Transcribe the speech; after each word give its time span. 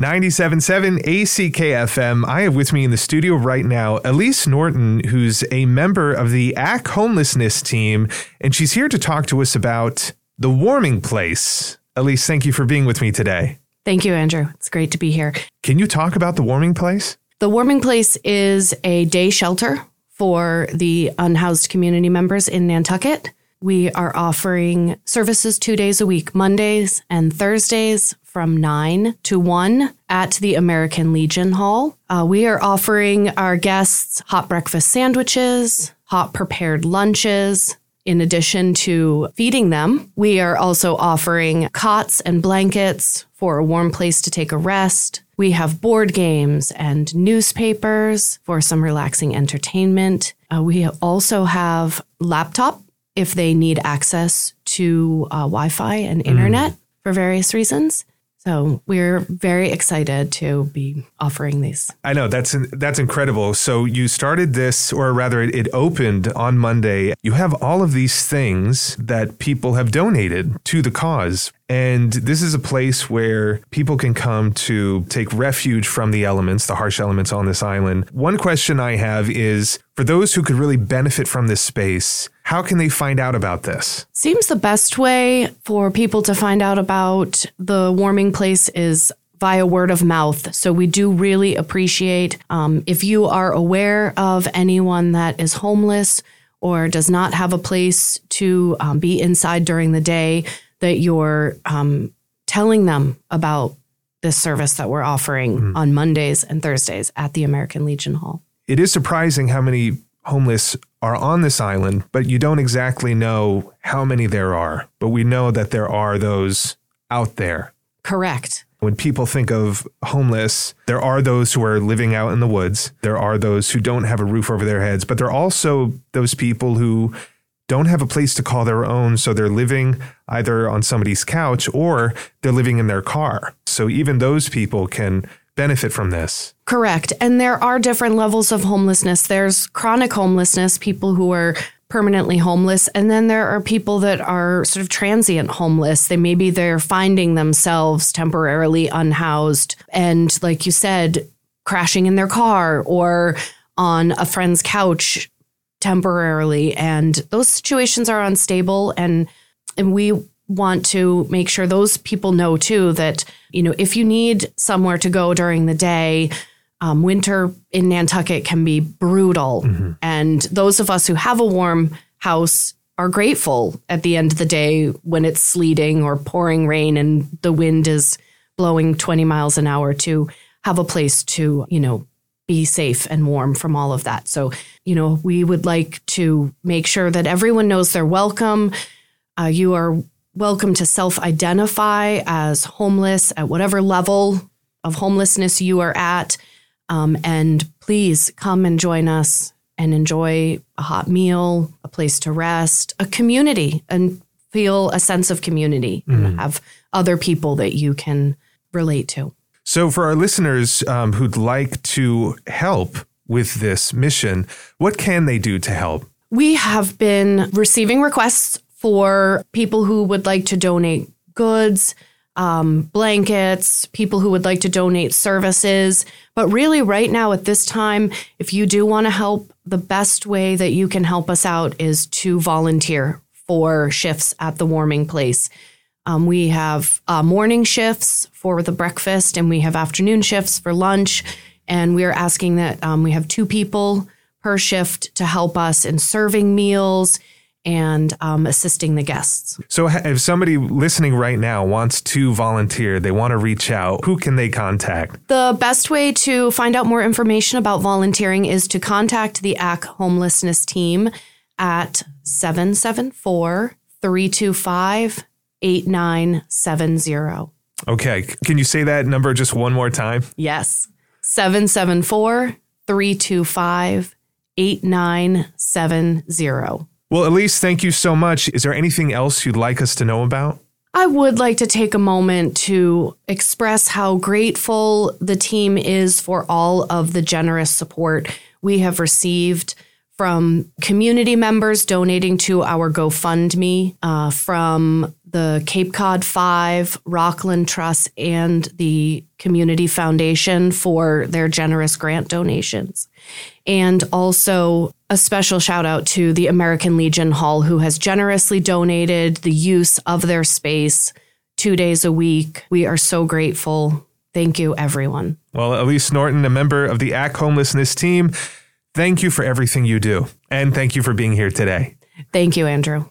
97.7 0.00 1.02
ACKFM. 1.02 2.26
I 2.26 2.40
have 2.40 2.56
with 2.56 2.72
me 2.72 2.84
in 2.84 2.90
the 2.90 2.96
studio 2.96 3.34
right 3.34 3.66
now 3.66 4.00
Elise 4.02 4.46
Norton, 4.46 5.04
who's 5.04 5.44
a 5.52 5.66
member 5.66 6.10
of 6.14 6.30
the 6.30 6.56
ACK 6.56 6.88
homelessness 6.88 7.60
team, 7.60 8.08
and 8.40 8.54
she's 8.54 8.72
here 8.72 8.88
to 8.88 8.98
talk 8.98 9.26
to 9.26 9.42
us 9.42 9.54
about 9.54 10.12
the 10.38 10.48
warming 10.48 11.02
place. 11.02 11.76
Elise, 11.96 12.26
thank 12.26 12.46
you 12.46 12.52
for 12.52 12.64
being 12.64 12.86
with 12.86 13.02
me 13.02 13.12
today. 13.12 13.58
Thank 13.84 14.06
you, 14.06 14.14
Andrew. 14.14 14.48
It's 14.54 14.70
great 14.70 14.90
to 14.92 14.98
be 14.98 15.10
here. 15.10 15.34
Can 15.62 15.78
you 15.78 15.86
talk 15.86 16.16
about 16.16 16.36
the 16.36 16.42
warming 16.42 16.72
place? 16.72 17.18
The 17.38 17.50
warming 17.50 17.82
place 17.82 18.16
is 18.24 18.72
a 18.82 19.04
day 19.04 19.28
shelter 19.28 19.84
for 20.08 20.66
the 20.72 21.10
unhoused 21.18 21.68
community 21.68 22.08
members 22.08 22.48
in 22.48 22.66
Nantucket. 22.66 23.32
We 23.62 23.90
are 23.90 24.16
offering 24.16 24.98
services 25.04 25.58
two 25.58 25.76
days 25.76 26.00
a 26.00 26.06
week, 26.06 26.34
Mondays 26.34 27.02
and 27.10 27.30
Thursdays 27.30 28.16
from 28.22 28.56
9 28.56 29.16
to 29.24 29.38
1 29.38 29.94
at 30.08 30.32
the 30.36 30.54
American 30.54 31.12
Legion 31.12 31.52
Hall. 31.52 31.98
Uh, 32.08 32.24
we 32.26 32.46
are 32.46 32.62
offering 32.62 33.28
our 33.30 33.58
guests 33.58 34.22
hot 34.28 34.48
breakfast 34.48 34.88
sandwiches, 34.88 35.92
hot 36.04 36.32
prepared 36.32 36.86
lunches. 36.86 37.76
In 38.06 38.22
addition 38.22 38.72
to 38.74 39.28
feeding 39.34 39.68
them, 39.68 40.10
we 40.16 40.40
are 40.40 40.56
also 40.56 40.96
offering 40.96 41.68
cots 41.74 42.20
and 42.20 42.40
blankets 42.40 43.26
for 43.34 43.58
a 43.58 43.64
warm 43.64 43.90
place 43.92 44.22
to 44.22 44.30
take 44.30 44.52
a 44.52 44.56
rest. 44.56 45.22
We 45.36 45.50
have 45.50 45.82
board 45.82 46.14
games 46.14 46.70
and 46.70 47.14
newspapers 47.14 48.38
for 48.42 48.62
some 48.62 48.82
relaxing 48.82 49.36
entertainment. 49.36 50.32
Uh, 50.50 50.62
we 50.62 50.86
also 50.86 51.44
have 51.44 52.02
laptop 52.20 52.82
if 53.16 53.34
they 53.34 53.54
need 53.54 53.80
access 53.84 54.54
to 54.64 55.26
uh, 55.30 55.40
Wi 55.40 55.68
Fi 55.68 55.96
and 55.96 56.24
internet 56.26 56.72
mm. 56.72 56.78
for 57.02 57.12
various 57.12 57.54
reasons. 57.54 58.04
So 58.38 58.80
we're 58.86 59.18
very 59.20 59.70
excited 59.70 60.32
to 60.32 60.64
be 60.72 61.04
offering 61.18 61.60
these. 61.60 61.90
I 62.02 62.14
know 62.14 62.26
that's 62.26 62.56
that's 62.72 62.98
incredible. 62.98 63.52
So 63.52 63.84
you 63.84 64.08
started 64.08 64.54
this, 64.54 64.94
or 64.94 65.12
rather, 65.12 65.42
it 65.42 65.68
opened 65.74 66.28
on 66.28 66.56
Monday. 66.56 67.12
You 67.22 67.32
have 67.32 67.52
all 67.62 67.82
of 67.82 67.92
these 67.92 68.26
things 68.26 68.96
that 68.96 69.38
people 69.40 69.74
have 69.74 69.90
donated 69.90 70.56
to 70.64 70.80
the 70.80 70.90
cause, 70.90 71.52
and 71.68 72.14
this 72.14 72.40
is 72.40 72.54
a 72.54 72.58
place 72.58 73.10
where 73.10 73.60
people 73.72 73.98
can 73.98 74.14
come 74.14 74.54
to 74.54 75.04
take 75.10 75.30
refuge 75.34 75.86
from 75.86 76.10
the 76.10 76.24
elements, 76.24 76.66
the 76.66 76.76
harsh 76.76 76.98
elements 76.98 77.34
on 77.34 77.44
this 77.44 77.62
island. 77.62 78.08
One 78.08 78.38
question 78.38 78.80
I 78.80 78.96
have 78.96 79.28
is 79.28 79.78
for 79.96 80.04
those 80.04 80.32
who 80.32 80.42
could 80.42 80.56
really 80.56 80.78
benefit 80.78 81.28
from 81.28 81.48
this 81.48 81.60
space, 81.60 82.30
how 82.50 82.62
can 82.62 82.78
they 82.78 82.88
find 82.88 83.20
out 83.20 83.36
about 83.36 83.62
this? 83.62 84.06
Seems 84.12 84.48
the 84.48 84.56
best 84.56 84.98
way 84.98 85.54
for 85.62 85.88
people 85.92 86.20
to 86.22 86.34
find 86.34 86.62
out 86.62 86.78
about 86.78 87.46
the 87.60 87.94
warming 87.96 88.32
place 88.32 88.68
is 88.70 89.12
via 89.38 89.64
word 89.64 89.92
of 89.92 90.02
mouth. 90.02 90.52
So 90.52 90.72
we 90.72 90.88
do 90.88 91.12
really 91.12 91.54
appreciate 91.54 92.38
um, 92.50 92.82
if 92.88 93.04
you 93.04 93.26
are 93.26 93.52
aware 93.52 94.12
of 94.16 94.48
anyone 94.52 95.12
that 95.12 95.38
is 95.38 95.54
homeless 95.54 96.24
or 96.60 96.88
does 96.88 97.08
not 97.08 97.34
have 97.34 97.52
a 97.52 97.58
place 97.58 98.18
to 98.30 98.76
um, 98.80 98.98
be 98.98 99.20
inside 99.20 99.64
during 99.64 99.92
the 99.92 100.00
day 100.00 100.44
that 100.80 100.98
you're 100.98 101.56
um, 101.64 102.12
telling 102.48 102.84
them 102.84 103.16
about 103.30 103.76
this 104.22 104.36
service 104.36 104.74
that 104.74 104.90
we're 104.90 105.04
offering 105.04 105.60
mm. 105.60 105.76
on 105.76 105.94
Mondays 105.94 106.42
and 106.42 106.60
Thursdays 106.60 107.12
at 107.14 107.32
the 107.34 107.44
American 107.44 107.84
Legion 107.84 108.14
Hall. 108.14 108.42
It 108.66 108.80
is 108.80 108.90
surprising 108.90 109.46
how 109.46 109.60
many 109.60 109.98
homeless 110.24 110.76
are 111.02 111.16
on 111.16 111.42
this 111.42 111.60
island, 111.60 112.04
but 112.12 112.26
you 112.26 112.38
don't 112.38 112.58
exactly 112.58 113.14
know 113.14 113.72
how 113.80 114.04
many 114.04 114.26
there 114.26 114.54
are. 114.54 114.88
But 114.98 115.08
we 115.08 115.24
know 115.24 115.50
that 115.50 115.70
there 115.70 115.88
are 115.88 116.18
those 116.18 116.76
out 117.10 117.36
there. 117.36 117.72
Correct. 118.02 118.64
When 118.80 118.96
people 118.96 119.26
think 119.26 119.50
of 119.50 119.86
homeless, 120.04 120.74
there 120.86 121.00
are 121.00 121.20
those 121.20 121.52
who 121.52 121.62
are 121.62 121.80
living 121.80 122.14
out 122.14 122.32
in 122.32 122.40
the 122.40 122.46
woods. 122.46 122.92
There 123.02 123.18
are 123.18 123.36
those 123.36 123.70
who 123.70 123.80
don't 123.80 124.04
have 124.04 124.20
a 124.20 124.24
roof 124.24 124.50
over 124.50 124.64
their 124.64 124.80
heads, 124.80 125.04
but 125.04 125.18
there 125.18 125.26
are 125.26 125.32
also 125.32 125.92
those 126.12 126.34
people 126.34 126.76
who 126.76 127.14
don't 127.68 127.86
have 127.86 128.02
a 128.02 128.06
place 128.06 128.34
to 128.34 128.42
call 128.42 128.64
their 128.64 128.84
own. 128.84 129.16
So 129.16 129.32
they're 129.32 129.48
living 129.48 130.00
either 130.28 130.68
on 130.68 130.82
somebody's 130.82 131.24
couch 131.24 131.68
or 131.74 132.14
they're 132.42 132.52
living 132.52 132.78
in 132.78 132.86
their 132.86 133.02
car. 133.02 133.54
So 133.66 133.88
even 133.88 134.18
those 134.18 134.48
people 134.48 134.86
can 134.86 135.28
benefit 135.56 135.92
from 135.92 136.10
this. 136.10 136.54
Correct. 136.70 137.12
And 137.20 137.40
there 137.40 137.60
are 137.64 137.80
different 137.80 138.14
levels 138.14 138.52
of 138.52 138.62
homelessness. 138.62 139.26
There's 139.26 139.66
chronic 139.66 140.12
homelessness, 140.12 140.78
people 140.78 141.16
who 141.16 141.32
are 141.32 141.56
permanently 141.88 142.38
homeless 142.38 142.86
and 142.94 143.10
then 143.10 143.26
there 143.26 143.48
are 143.48 143.60
people 143.60 143.98
that 143.98 144.20
are 144.20 144.64
sort 144.64 144.80
of 144.80 144.88
transient 144.88 145.50
homeless 145.50 146.06
they 146.06 146.16
maybe 146.16 146.48
they're 146.48 146.78
finding 146.78 147.34
themselves 147.34 148.12
temporarily 148.12 148.86
unhoused 148.86 149.74
and 149.88 150.40
like 150.40 150.64
you 150.64 150.70
said 150.70 151.28
crashing 151.64 152.06
in 152.06 152.14
their 152.14 152.28
car 152.28 152.84
or 152.86 153.36
on 153.76 154.12
a 154.12 154.24
friend's 154.24 154.62
couch 154.62 155.28
temporarily 155.80 156.72
and 156.76 157.16
those 157.30 157.48
situations 157.48 158.08
are 158.08 158.22
unstable 158.22 158.94
and 158.96 159.26
and 159.76 159.92
we 159.92 160.12
want 160.46 160.86
to 160.86 161.26
make 161.28 161.48
sure 161.48 161.66
those 161.66 161.96
people 161.96 162.30
know 162.30 162.56
too 162.56 162.92
that 162.92 163.24
you 163.50 163.64
know 163.64 163.74
if 163.78 163.96
you 163.96 164.04
need 164.04 164.52
somewhere 164.56 164.98
to 164.98 165.10
go 165.10 165.34
during 165.34 165.66
the 165.66 165.74
day 165.74 166.30
um, 166.80 167.02
winter 167.02 167.52
in 167.70 167.88
nantucket 167.88 168.44
can 168.44 168.64
be 168.64 168.80
brutal 168.80 169.62
mm-hmm. 169.62 169.92
and 170.02 170.42
those 170.42 170.80
of 170.80 170.90
us 170.90 171.06
who 171.06 171.14
have 171.14 171.40
a 171.40 171.44
warm 171.44 171.96
house 172.18 172.74
are 172.98 173.08
grateful 173.08 173.80
at 173.88 174.02
the 174.02 174.16
end 174.16 174.32
of 174.32 174.38
the 174.38 174.46
day 174.46 174.88
when 174.88 175.24
it's 175.24 175.40
sleeting 175.40 176.02
or 176.02 176.16
pouring 176.16 176.66
rain 176.66 176.96
and 176.96 177.38
the 177.42 177.52
wind 177.52 177.88
is 177.88 178.18
blowing 178.56 178.94
20 178.94 179.24
miles 179.24 179.56
an 179.56 179.66
hour 179.66 179.94
to 179.94 180.28
have 180.64 180.78
a 180.78 180.84
place 180.84 181.24
to 181.24 181.66
you 181.70 181.80
know 181.80 182.06
be 182.50 182.64
safe 182.64 183.06
and 183.08 183.28
warm 183.28 183.54
from 183.54 183.76
all 183.76 183.92
of 183.92 184.02
that. 184.02 184.26
So, 184.26 184.50
you 184.84 184.96
know, 184.96 185.20
we 185.22 185.44
would 185.44 185.64
like 185.64 186.04
to 186.06 186.52
make 186.64 186.84
sure 186.84 187.08
that 187.08 187.24
everyone 187.24 187.68
knows 187.68 187.92
they're 187.92 188.04
welcome. 188.04 188.72
Uh, 189.38 189.44
you 189.44 189.74
are 189.74 190.02
welcome 190.34 190.74
to 190.74 190.84
self 190.84 191.16
identify 191.20 192.22
as 192.26 192.64
homeless 192.64 193.32
at 193.36 193.48
whatever 193.48 193.80
level 193.80 194.50
of 194.82 194.96
homelessness 194.96 195.62
you 195.62 195.78
are 195.78 195.96
at. 195.96 196.38
Um, 196.90 197.16
and 197.24 197.66
please 197.80 198.30
come 198.36 198.66
and 198.66 198.78
join 198.78 199.08
us 199.08 199.54
and 199.78 199.94
enjoy 199.94 200.60
a 200.76 200.82
hot 200.82 201.08
meal, 201.08 201.72
a 201.82 201.88
place 201.88 202.20
to 202.20 202.32
rest, 202.32 202.92
a 202.98 203.06
community, 203.06 203.82
and 203.88 204.20
feel 204.50 204.90
a 204.90 205.00
sense 205.00 205.30
of 205.30 205.40
community 205.40 206.04
mm. 206.06 206.14
and 206.14 206.38
have 206.38 206.60
other 206.92 207.16
people 207.16 207.56
that 207.56 207.74
you 207.74 207.94
can 207.94 208.36
relate 208.72 209.08
to. 209.08 209.32
So, 209.62 209.90
for 209.90 210.04
our 210.04 210.14
listeners 210.14 210.86
um, 210.88 211.12
who'd 211.14 211.36
like 211.36 211.80
to 211.82 212.36
help 212.48 212.98
with 213.28 213.54
this 213.54 213.92
mission, 213.92 214.46
what 214.78 214.98
can 214.98 215.26
they 215.26 215.38
do 215.38 215.58
to 215.60 215.70
help? 215.70 216.04
We 216.30 216.54
have 216.54 216.98
been 216.98 217.50
receiving 217.52 218.02
requests 218.02 218.60
for 218.74 219.44
people 219.52 219.84
who 219.84 220.02
would 220.04 220.26
like 220.26 220.46
to 220.46 220.56
donate 220.56 221.08
goods, 221.34 221.94
um, 222.36 222.82
blankets, 222.82 223.86
people 223.86 224.20
who 224.20 224.30
would 224.30 224.44
like 224.44 224.60
to 224.60 224.68
donate 224.68 225.14
services. 225.14 226.06
But 226.34 226.48
really, 226.48 226.82
right 226.82 227.10
now 227.10 227.32
at 227.32 227.44
this 227.44 227.66
time, 227.66 228.12
if 228.38 228.52
you 228.52 228.66
do 228.66 228.86
want 228.86 229.06
to 229.06 229.10
help, 229.10 229.52
the 229.66 229.78
best 229.78 230.26
way 230.26 230.56
that 230.56 230.72
you 230.72 230.88
can 230.88 231.04
help 231.04 231.28
us 231.28 231.44
out 231.44 231.80
is 231.80 232.06
to 232.06 232.40
volunteer 232.40 233.20
for 233.32 233.90
shifts 233.90 234.34
at 234.38 234.56
the 234.56 234.66
warming 234.66 235.06
place. 235.06 235.50
Um, 236.06 236.26
we 236.26 236.48
have 236.48 237.00
uh, 237.06 237.22
morning 237.22 237.64
shifts 237.64 238.26
for 238.32 238.62
the 238.62 238.72
breakfast, 238.72 239.36
and 239.36 239.50
we 239.50 239.60
have 239.60 239.76
afternoon 239.76 240.22
shifts 240.22 240.58
for 240.58 240.72
lunch. 240.72 241.22
And 241.68 241.94
we 241.94 242.04
are 242.04 242.12
asking 242.12 242.56
that 242.56 242.82
um, 242.82 243.02
we 243.02 243.12
have 243.12 243.28
two 243.28 243.46
people 243.46 244.08
per 244.42 244.56
shift 244.56 245.14
to 245.16 245.26
help 245.26 245.56
us 245.58 245.84
in 245.84 245.98
serving 245.98 246.54
meals 246.54 247.20
and 247.64 248.14
um, 248.20 248.46
assisting 248.46 248.94
the 248.94 249.02
guests. 249.02 249.58
So, 249.68 249.88
if 249.88 250.20
somebody 250.20 250.56
listening 250.56 251.14
right 251.14 251.38
now 251.38 251.64
wants 251.64 252.00
to 252.02 252.32
volunteer, 252.32 253.00
they 253.00 253.10
want 253.10 253.32
to 253.32 253.36
reach 253.36 253.70
out, 253.70 254.04
who 254.04 254.16
can 254.16 254.36
they 254.36 254.48
contact? 254.48 255.28
The 255.28 255.56
best 255.58 255.90
way 255.90 256.12
to 256.12 256.50
find 256.50 256.74
out 256.74 256.86
more 256.86 257.02
information 257.02 257.58
about 257.58 257.82
volunteering 257.82 258.46
is 258.46 258.66
to 258.68 258.80
contact 258.80 259.42
the 259.42 259.56
ACK 259.56 259.84
homelessness 259.84 260.64
team 260.64 261.10
at 261.58 262.02
774 262.22 263.76
325 264.00 265.24
8970. 265.62 267.50
Okay. 267.88 268.22
Can 268.44 268.58
you 268.58 268.64
say 268.64 268.84
that 268.84 269.06
number 269.06 269.32
just 269.34 269.54
one 269.54 269.72
more 269.72 269.90
time? 269.90 270.22
Yes. 270.36 270.88
774 271.22 272.56
325 272.86 274.14
8970. 274.56 276.86
Well, 277.10 277.26
Elise, 277.26 277.58
thank 277.58 277.82
you 277.82 277.90
so 277.90 278.14
much. 278.14 278.48
Is 278.50 278.62
there 278.62 278.72
anything 278.72 279.12
else 279.12 279.44
you'd 279.44 279.56
like 279.56 279.82
us 279.82 279.96
to 279.96 280.04
know 280.04 280.22
about? 280.22 280.60
I 280.94 281.06
would 281.06 281.38
like 281.38 281.56
to 281.58 281.66
take 281.66 281.94
a 281.94 281.98
moment 281.98 282.56
to 282.58 283.16
express 283.28 283.88
how 283.88 284.16
grateful 284.16 285.16
the 285.20 285.36
team 285.36 285.76
is 285.76 286.20
for 286.20 286.44
all 286.48 286.84
of 286.90 287.12
the 287.12 287.22
generous 287.22 287.70
support 287.70 288.28
we 288.62 288.80
have 288.80 289.00
received 289.00 289.74
from 290.16 290.70
community 290.82 291.34
members 291.34 291.86
donating 291.86 292.36
to 292.36 292.62
our 292.62 292.92
GoFundMe, 292.92 293.96
uh, 294.02 294.30
from 294.30 295.14
the 295.32 295.62
Cape 295.66 295.92
Cod 295.92 296.24
Five, 296.24 297.00
Rockland 297.04 297.68
Trust, 297.68 298.10
and 298.16 298.64
the 298.76 299.24
Community 299.38 299.86
Foundation 299.86 300.72
for 300.72 301.26
their 301.26 301.48
generous 301.48 301.96
grant 301.96 302.28
donations. 302.28 303.08
And 303.66 304.04
also 304.12 304.92
a 305.08 305.16
special 305.16 305.60
shout 305.60 305.86
out 305.86 306.06
to 306.08 306.32
the 306.32 306.46
American 306.46 306.96
Legion 306.96 307.32
Hall, 307.32 307.62
who 307.62 307.78
has 307.78 307.98
generously 307.98 308.60
donated 308.60 309.38
the 309.38 309.52
use 309.52 309.98
of 309.98 310.22
their 310.22 310.44
space 310.44 311.12
two 311.56 311.76
days 311.76 312.04
a 312.04 312.12
week. 312.12 312.64
We 312.70 312.86
are 312.86 312.96
so 312.96 313.24
grateful. 313.26 314.06
Thank 314.32 314.58
you, 314.58 314.74
everyone. 314.76 315.36
Well, 315.52 315.80
Elise 315.80 316.10
Norton, 316.12 316.44
a 316.44 316.50
member 316.50 316.86
of 316.86 317.00
the 317.00 317.12
ACK 317.12 317.36
Homelessness 317.36 317.94
team, 317.94 318.30
thank 318.94 319.22
you 319.22 319.30
for 319.30 319.44
everything 319.44 319.84
you 319.84 320.00
do. 320.00 320.28
And 320.50 320.74
thank 320.74 320.96
you 320.96 321.02
for 321.02 321.12
being 321.12 321.32
here 321.32 321.50
today. 321.50 321.96
Thank 322.32 322.56
you, 322.56 322.66
Andrew. 322.66 323.10